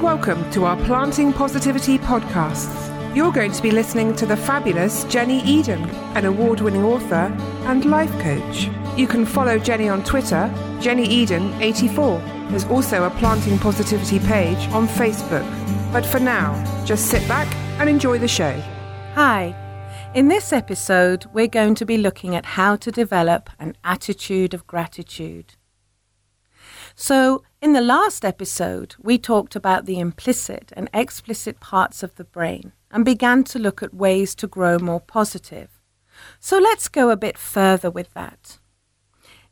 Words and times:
Welcome 0.00 0.50
to 0.52 0.64
our 0.64 0.78
Planting 0.86 1.30
Positivity 1.30 1.98
podcasts. 1.98 3.14
You're 3.14 3.30
going 3.30 3.52
to 3.52 3.62
be 3.62 3.70
listening 3.70 4.16
to 4.16 4.24
the 4.24 4.34
fabulous 4.34 5.04
Jenni 5.04 5.44
Eden, 5.44 5.84
an 6.16 6.24
award 6.24 6.62
winning 6.62 6.84
author 6.84 7.30
and 7.66 7.84
life 7.84 8.10
coach. 8.18 8.70
You 8.96 9.06
can 9.06 9.26
follow 9.26 9.58
Jenni 9.58 9.92
on 9.92 10.02
Twitter, 10.02 10.50
Jenni 10.78 11.06
Eden84. 11.06 12.48
There's 12.48 12.64
also 12.64 13.04
a 13.04 13.10
Planting 13.10 13.58
Positivity 13.58 14.20
page 14.20 14.56
on 14.68 14.88
Facebook. 14.88 15.44
But 15.92 16.06
for 16.06 16.18
now, 16.18 16.54
just 16.86 17.08
sit 17.08 17.28
back 17.28 17.54
and 17.78 17.90
enjoy 17.90 18.16
the 18.16 18.26
show. 18.26 18.58
Hi. 19.14 19.54
In 20.14 20.28
this 20.28 20.50
episode, 20.50 21.26
we're 21.34 21.46
going 21.46 21.74
to 21.74 21.84
be 21.84 21.98
looking 21.98 22.34
at 22.34 22.46
how 22.46 22.74
to 22.76 22.90
develop 22.90 23.50
an 23.58 23.76
attitude 23.84 24.54
of 24.54 24.66
gratitude. 24.66 25.56
So, 26.94 27.44
in 27.62 27.74
the 27.74 27.80
last 27.82 28.24
episode, 28.24 28.94
we 28.98 29.18
talked 29.18 29.54
about 29.54 29.84
the 29.84 29.98
implicit 29.98 30.72
and 30.76 30.88
explicit 30.94 31.60
parts 31.60 32.02
of 32.02 32.14
the 32.14 32.24
brain 32.24 32.72
and 32.90 33.04
began 33.04 33.44
to 33.44 33.58
look 33.58 33.82
at 33.82 33.92
ways 33.92 34.34
to 34.36 34.46
grow 34.46 34.78
more 34.78 35.00
positive. 35.00 35.68
So, 36.38 36.58
let's 36.58 36.88
go 36.88 37.10
a 37.10 37.16
bit 37.16 37.36
further 37.36 37.90
with 37.90 38.14
that. 38.14 38.58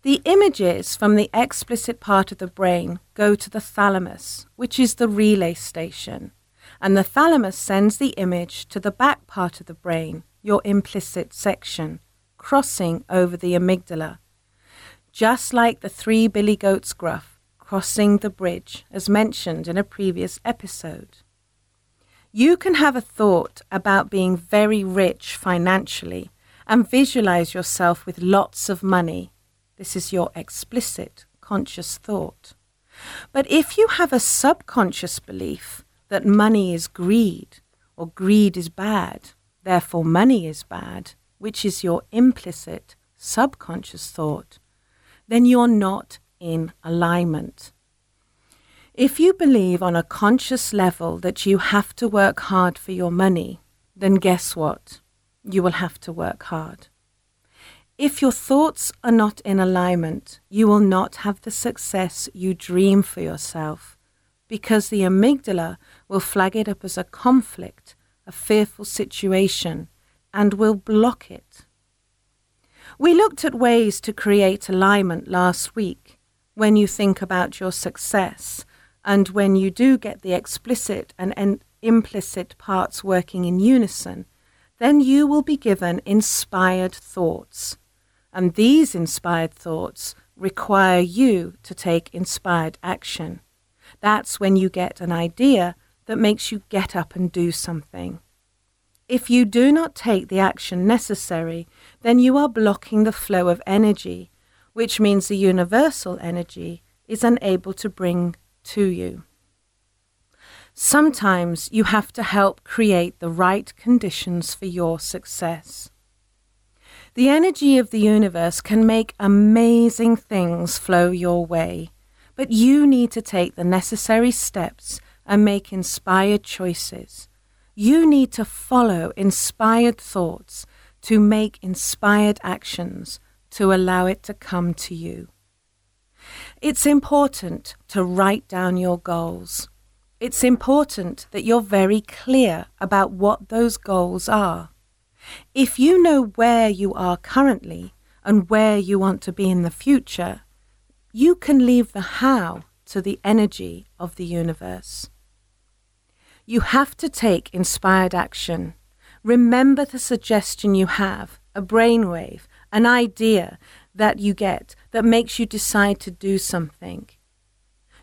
The 0.03 0.23
images 0.25 0.97
from 0.97 1.17
the 1.17 1.29
explicit 1.35 2.01
part 2.01 2.33
of 2.33 2.39
the 2.39 2.47
brain 2.47 2.99
go 3.13 3.35
to 3.35 3.51
the 3.51 3.61
thalamus, 3.61 4.47
which 4.57 4.79
is 4.79 4.95
the 4.95 5.09
relay 5.09 5.55
station, 5.55 6.33
and 6.81 6.97
the 6.97 7.05
thalamus 7.05 7.59
sends 7.59 7.99
the 7.99 8.15
image 8.17 8.69
to 8.69 8.81
the 8.81 8.91
back 8.91 9.27
part 9.27 9.61
of 9.61 9.67
the 9.67 9.75
brain, 9.75 10.25
your 10.43 10.63
implicit 10.65 11.35
section, 11.35 12.01
crossing 12.39 13.05
over 13.11 13.37
the 13.37 13.53
amygdala. 13.53 14.19
Just 15.13 15.53
like 15.53 15.81
the 15.81 15.89
three 15.89 16.27
billy 16.27 16.57
goats 16.57 16.93
gruff 16.93 17.38
crossing 17.69 18.17
the 18.17 18.31
bridge, 18.31 18.87
as 18.91 19.11
mentioned 19.11 19.69
in 19.69 19.77
a 19.77 19.85
previous 19.85 20.41
episode. 20.43 21.19
You 22.33 22.57
can 22.57 22.77
have 22.77 22.97
a 22.97 23.03
thought 23.03 23.61
about 23.71 24.09
being 24.09 24.39
very 24.39 24.83
rich 24.83 25.37
financially 25.37 26.31
and 26.67 26.89
visualize 26.89 27.53
yourself 27.53 28.07
with 28.07 28.23
lots 28.23 28.71
of 28.71 28.83
money 28.83 29.33
this 29.77 29.95
is 29.95 30.15
your 30.15 30.31
explicit 30.35 31.27
conscious 31.43 31.99
thought. 31.99 32.55
But 33.33 33.47
if 33.51 33.77
you 33.77 33.87
have 33.89 34.15
a 34.15 34.19
subconscious 34.19 35.19
belief 35.19 35.85
that 36.09 36.25
money 36.25 36.73
is 36.73 36.89
greed, 36.89 37.61
or 37.99 38.07
greed 38.07 38.57
is 38.57 38.71
bad, 38.71 39.33
therefore 39.63 40.07
money 40.07 40.47
is 40.47 40.63
bad, 40.63 41.13
which 41.37 41.67
is 41.67 41.85
your 41.85 42.01
implicit 42.13 42.97
subconscious 43.15 44.11
thought, 44.11 44.59
then 45.29 45.45
you're 45.45 45.69
not 45.69 46.19
in 46.41 46.73
alignment. 46.83 47.73
If 48.95 49.21
you 49.21 49.33
believe 49.33 49.83
on 49.83 49.95
a 49.95 50.03
conscious 50.03 50.73
level 50.73 51.19
that 51.19 51.47
you 51.47 51.59
have 51.59 51.95
to 51.97 52.09
work 52.09 52.41
hard 52.41 52.77
for 52.77 52.93
your 52.93 53.13
money, 53.13 53.61
then 53.95 54.15
guess 54.15 54.57
what? 54.57 55.01
You 55.45 55.63
will 55.63 55.73
have 55.73 56.01
to 56.01 56.13
work 56.13 56.43
hard. 56.45 56.89
If 57.97 58.23
your 58.23 58.33
thoughts 58.33 58.93
are 59.03 59.13
not 59.13 59.41
in 59.43 59.59
alignment, 59.59 60.41
you 60.49 60.69
will 60.69 60.81
not 60.81 61.17
have 61.17 61.41
the 61.41 61.51
success 61.51 62.29
you 62.33 62.55
dream 62.55 63.03
for 63.03 63.21
yourself 63.21 63.97
because 64.49 64.89
the 64.89 65.03
amygdala 65.03 65.77
will 66.09 66.21
flag 66.21 66.57
it 66.57 66.69
up 66.69 66.85
as 66.85 66.97
a 66.97 67.05
conflict, 67.05 67.95
a 68.27 68.33
fearful 68.33 68.85
situation, 68.85 69.89
and 70.33 70.55
will 70.55 70.75
block 70.75 71.31
it. 71.31 71.67
We 72.99 73.15
looked 73.15 73.45
at 73.45 73.55
ways 73.55 74.01
to 74.01 74.13
create 74.13 74.69
alignment 74.69 75.29
last 75.29 75.77
week 75.77 76.08
when 76.59 76.75
you 76.75 76.89
think 76.89 77.23
about 77.23 77.61
your 77.61 77.71
success 77.71 78.67
and 79.05 79.29
when 79.29 79.55
you 79.55 79.71
do 79.71 79.97
get 79.97 80.23
the 80.23 80.33
explicit 80.33 81.15
and 81.17 81.63
implicit 81.83 82.59
parts 82.59 83.05
working 83.05 83.45
in 83.45 83.61
unison, 83.61 84.27
then 84.79 85.01
you 85.01 85.25
will 85.25 85.43
be 85.43 85.57
given 85.57 86.01
inspired 86.05 86.93
thoughts 86.93 87.79
and 88.33 88.55
these 88.55 88.93
inspired 88.93 89.55
thoughts 89.55 90.17
require 90.37 91.01
you 91.01 91.55
to 91.63 91.77
take 91.77 92.13
inspired 92.13 92.77
action. 92.83 93.41
That's 94.01 94.41
when 94.41 94.57
you 94.57 94.69
get 94.69 95.01
an 95.01 95.13
idea 95.13 95.77
that 96.07 96.19
makes 96.19 96.51
you 96.51 96.63
get 96.71 96.97
up 96.97 97.15
and 97.15 97.31
do 97.31 97.53
something. 97.53 98.19
If 99.09 99.31
you 99.31 99.45
do 99.45 99.71
not 99.71 99.95
take 99.95 100.27
the 100.27 100.41
action 100.41 100.89
necessary, 100.89 101.69
then 102.03 102.19
you 102.19 102.37
are 102.37 102.49
blocking 102.49 103.05
the 103.05 103.13
flow 103.13 103.47
of 103.47 103.63
energy, 103.65 104.33
which 104.79 105.01
means 105.01 105.27
the 105.27 105.37
universal 105.37 106.17
energy 106.21 106.85
is 107.09 107.25
unable 107.25 107.73
to 107.73 107.89
bring 107.89 108.37
to 108.63 108.85
you. 108.85 109.25
Sometimes 110.73 111.69
you 111.73 111.83
have 111.83 112.13
to 112.13 112.23
help 112.23 112.63
create 112.63 113.19
the 113.19 113.29
right 113.29 113.75
conditions 113.75 114.55
for 114.55 114.67
your 114.67 115.01
success. 115.01 115.91
The 117.15 117.29
energy 117.29 117.77
of 117.77 117.91
the 117.91 117.99
universe 117.99 118.61
can 118.61 118.87
make 118.87 119.17
amazing 119.19 120.15
things 120.15 120.79
flow 120.79 121.11
your 121.11 121.45
way, 121.45 121.91
but 122.37 122.53
you 122.53 122.87
need 122.87 123.11
to 123.11 123.21
take 123.37 123.57
the 123.57 123.65
necessary 123.65 124.31
steps 124.31 125.01
and 125.27 125.45
make 125.45 125.73
inspired 125.73 126.45
choices. 126.45 127.27
You 127.75 128.09
need 128.09 128.31
to 128.35 128.45
follow 128.45 129.13
inspired 129.17 129.99
thoughts 129.99 130.67
to 131.01 131.19
make 131.19 131.59
inspired 131.63 132.39
actions 132.45 133.19
to 133.59 133.73
allow 133.73 134.07
it 134.07 134.23
to 134.23 134.33
come 134.33 134.73
to 134.73 134.95
you. 134.95 135.27
It's 136.63 136.87
important 136.87 137.75
to 137.89 138.05
write 138.05 138.47
down 138.47 138.77
your 138.77 138.99
goals. 138.99 139.69
It's 140.21 140.45
important 140.45 141.27
that 141.33 141.43
you're 141.43 141.61
very 141.61 142.01
clear 142.01 142.67
about 142.81 143.11
what 143.11 143.49
those 143.49 143.77
goals 143.77 144.29
are. 144.29 144.69
If 145.55 145.77
you 145.77 146.01
know 146.01 146.27
where 146.37 146.69
you 146.69 146.95
are 146.95 147.17
currently 147.17 147.95
and 148.25 148.49
where 148.49 148.79
you 148.79 148.97
want 148.97 149.23
to 149.23 149.33
be 149.33 149.51
in 149.51 149.63
the 149.63 149.73
future, 149.73 150.43
you 151.13 151.35
can 151.35 151.67
leave 151.67 151.91
the 151.91 152.23
how 152.23 152.63
to 152.85 153.03
the 153.03 153.19
energy 153.25 153.89
of 153.99 154.15
the 154.15 154.25
universe. 154.25 155.11
You 156.47 156.61
have 156.61 156.97
to 156.99 157.09
take 157.09 157.53
inspired 157.53 158.15
action. 158.15 158.75
Remember 159.25 159.85
the 159.85 159.99
suggestion 159.99 160.77
you 160.77 160.87
have, 160.87 161.41
a 161.57 161.61
brainwave, 161.61 162.43
an 162.73 162.87
idea 162.87 163.59
that 163.95 164.19
you 164.19 164.35
get 164.35 164.75
that 164.91 165.05
makes 165.05 165.39
you 165.39 165.47
decide 165.47 166.01
to 166.01 166.11
do 166.11 166.39
something. 166.39 167.09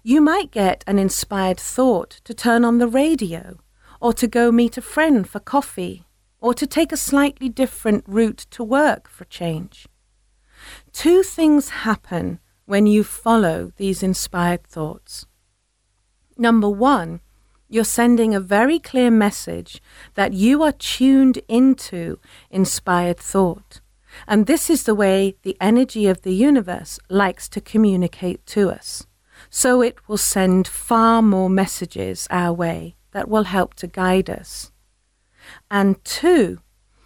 You 0.04 0.22
might 0.22 0.52
get 0.52 0.84
an 0.86 1.00
inspired 1.00 1.60
thought 1.60 2.22
to 2.26 2.34
turn 2.34 2.64
on 2.64 2.78
the 2.78 2.88
radio 2.88 3.58
or 4.00 4.14
to 4.14 4.28
go 4.28 4.52
meet 4.52 4.78
a 4.78 4.82
friend 4.82 5.28
for 5.28 5.40
coffee 5.40 6.06
or 6.40 6.54
to 6.54 6.68
take 6.68 6.92
a 6.92 6.98
slightly 6.98 7.50
different 7.50 8.04
route 8.08 8.46
to 8.52 8.64
work 8.64 9.10
for 9.10 9.26
change. 9.26 9.88
Two 10.92 11.24
things 11.24 11.70
happen 11.70 12.40
when 12.66 12.86
you 12.86 13.04
follow 13.04 13.72
these 13.78 14.04
inspired 14.04 14.64
thoughts. 14.64 15.26
Number 16.38 16.70
one, 16.70 17.22
you're 17.68 17.84
sending 17.84 18.36
a 18.36 18.40
very 18.40 18.80
clear 18.80 19.10
message 19.10 19.82
that 20.14 20.34
you 20.34 20.62
are 20.62 20.72
tuned 20.72 21.40
into 21.48 22.20
inspired 22.52 23.18
thought. 23.18 23.82
And 24.28 24.46
this 24.46 24.70
is 24.70 24.84
the 24.84 24.96
way 24.96 25.36
the 25.44 25.58
energy 25.60 26.08
of 26.08 26.22
the 26.22 26.34
universe 26.34 27.00
likes 27.10 27.48
to 27.50 27.62
communicate 27.62 28.46
to 28.48 28.70
us. 28.70 29.06
So 29.50 29.82
it 29.82 30.08
will 30.08 30.18
send 30.18 30.68
far 30.68 31.22
more 31.22 31.50
messages 31.50 32.28
our 32.30 32.54
way 32.54 32.96
that 33.12 33.28
will 33.28 33.44
help 33.44 33.74
to 33.76 33.88
guide 33.88 34.30
us. 34.30 34.72
And 35.70 36.04
two, 36.04 36.60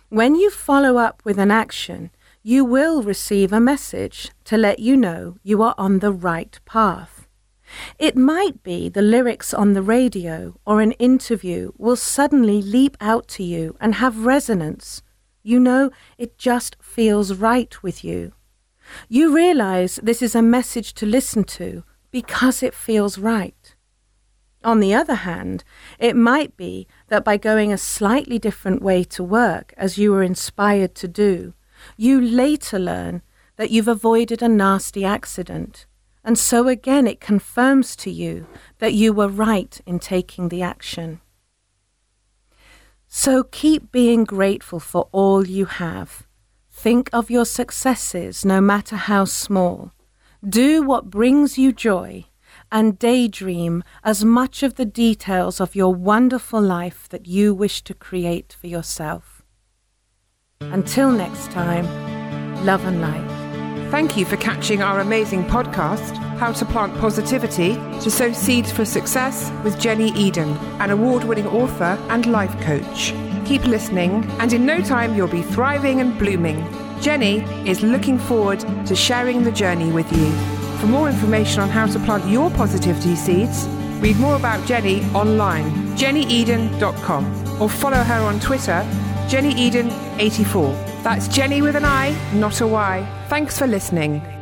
when 0.09 0.35
you 0.35 0.49
follow 0.49 0.97
up 0.97 1.21
with 1.23 1.37
an 1.37 1.51
action, 1.51 2.11
you 2.41 2.63
will 2.63 3.03
receive 3.03 3.51
a 3.51 3.59
message 3.59 4.31
to 4.45 4.57
let 4.57 4.79
you 4.79 4.95
know 4.95 5.37
you 5.43 5.61
are 5.61 5.75
on 5.77 5.99
the 5.99 6.11
right 6.11 6.59
path. 6.65 7.27
It 7.99 8.15
might 8.15 8.63
be 8.63 8.89
the 8.89 9.01
lyrics 9.01 9.53
on 9.53 9.73
the 9.73 9.81
radio 9.81 10.59
or 10.65 10.81
an 10.81 10.93
interview 10.93 11.71
will 11.77 11.95
suddenly 11.95 12.61
leap 12.61 12.97
out 12.99 13.27
to 13.29 13.43
you 13.43 13.75
and 13.79 13.95
have 13.95 14.25
resonance. 14.25 15.03
You 15.49 15.59
know, 15.59 15.89
it 16.19 16.37
just 16.37 16.77
feels 16.79 17.33
right 17.33 17.81
with 17.81 18.03
you. 18.03 18.33
You 19.07 19.35
realize 19.35 19.95
this 19.95 20.21
is 20.21 20.35
a 20.35 20.43
message 20.43 20.93
to 20.93 21.07
listen 21.07 21.43
to 21.45 21.83
because 22.11 22.61
it 22.61 22.75
feels 22.75 23.17
right. 23.17 23.75
On 24.63 24.79
the 24.79 24.93
other 24.93 25.15
hand, 25.15 25.63
it 25.97 26.15
might 26.15 26.55
be 26.55 26.85
that 27.07 27.25
by 27.25 27.37
going 27.37 27.73
a 27.73 27.79
slightly 27.79 28.37
different 28.37 28.83
way 28.83 29.03
to 29.05 29.23
work, 29.23 29.73
as 29.75 29.97
you 29.97 30.11
were 30.11 30.21
inspired 30.21 30.93
to 30.93 31.07
do, 31.07 31.55
you 31.97 32.21
later 32.21 32.77
learn 32.77 33.23
that 33.55 33.71
you've 33.71 33.87
avoided 33.87 34.43
a 34.43 34.47
nasty 34.47 35.03
accident. 35.03 35.87
And 36.23 36.37
so 36.37 36.67
again, 36.67 37.07
it 37.07 37.19
confirms 37.19 37.95
to 37.95 38.11
you 38.11 38.45
that 38.77 38.93
you 38.93 39.13
were 39.13 39.27
right 39.27 39.81
in 39.87 39.97
taking 39.97 40.49
the 40.49 40.61
action. 40.61 41.21
So 43.09 43.43
keep 43.43 43.91
being 43.91 44.23
grateful 44.23 44.79
for 44.79 45.09
all 45.11 45.45
you 45.45 45.65
have. 45.65 46.27
Think 46.71 47.09
of 47.11 47.31
your 47.31 47.43
successes, 47.43 48.45
no 48.45 48.61
matter 48.61 48.95
how 48.95 49.25
small. 49.25 49.91
Do 50.47 50.83
what 50.83 51.09
brings 51.09 51.57
you 51.57 51.73
joy 51.73 52.25
and 52.71 52.99
daydream 52.99 53.83
as 54.03 54.23
much 54.23 54.61
of 54.61 54.75
the 54.75 54.85
details 54.85 55.59
of 55.59 55.75
your 55.75 55.93
wonderful 55.93 56.61
life 56.61 57.09
that 57.09 57.25
you 57.25 57.53
wish 57.53 57.83
to 57.83 57.95
create 57.95 58.55
for 58.59 58.67
yourself. 58.67 59.43
Until 60.61 61.11
next 61.11 61.49
time, 61.51 61.85
love 62.63 62.85
and 62.85 63.01
light. 63.01 63.38
Thank 63.89 64.15
you 64.15 64.23
for 64.23 64.37
catching 64.37 64.83
our 64.83 64.99
amazing 64.99 65.45
podcast, 65.45 66.15
How 66.37 66.51
to 66.51 66.63
Plant 66.63 66.95
Positivity 66.99 67.73
to 67.73 68.11
Sow 68.11 68.31
Seeds 68.31 68.71
for 68.71 68.85
Success 68.85 69.51
with 69.63 69.79
Jenni 69.79 70.15
Eden, 70.15 70.55
an 70.79 70.91
award 70.91 71.23
winning 71.23 71.47
author 71.47 71.97
and 72.09 72.27
life 72.27 72.55
coach. 72.61 73.15
Keep 73.47 73.65
listening, 73.65 74.23
and 74.39 74.53
in 74.53 74.63
no 74.63 74.79
time, 74.79 75.15
you'll 75.15 75.27
be 75.27 75.41
thriving 75.41 76.01
and 76.01 76.19
blooming. 76.19 76.61
Jenni 76.99 77.41
is 77.65 77.81
looking 77.81 78.19
forward 78.19 78.59
to 78.85 78.95
sharing 78.95 79.43
the 79.43 79.51
journey 79.51 79.91
with 79.91 80.11
you. 80.15 80.31
For 80.77 80.85
more 80.85 81.09
information 81.09 81.61
on 81.61 81.69
how 81.69 81.87
to 81.87 81.97
plant 82.01 82.27
your 82.29 82.51
positivity 82.51 83.15
seeds, 83.15 83.67
read 84.01 84.17
more 84.17 84.35
about 84.35 84.59
Jenni 84.67 85.03
online, 85.15 85.71
jennieden.com, 85.97 87.59
or 87.59 87.67
follow 87.67 88.03
her 88.03 88.21
on 88.21 88.39
Twitter, 88.39 88.85
jennieden84. 89.29 90.88
That's 91.03 91.27
Jenni 91.29 91.61
with 91.61 91.75
an 91.75 91.85
I, 91.85 92.15
not 92.33 92.61
a 92.61 92.67
Y. 92.67 93.25
Thanks 93.29 93.57
for 93.57 93.67
listening. 93.67 94.38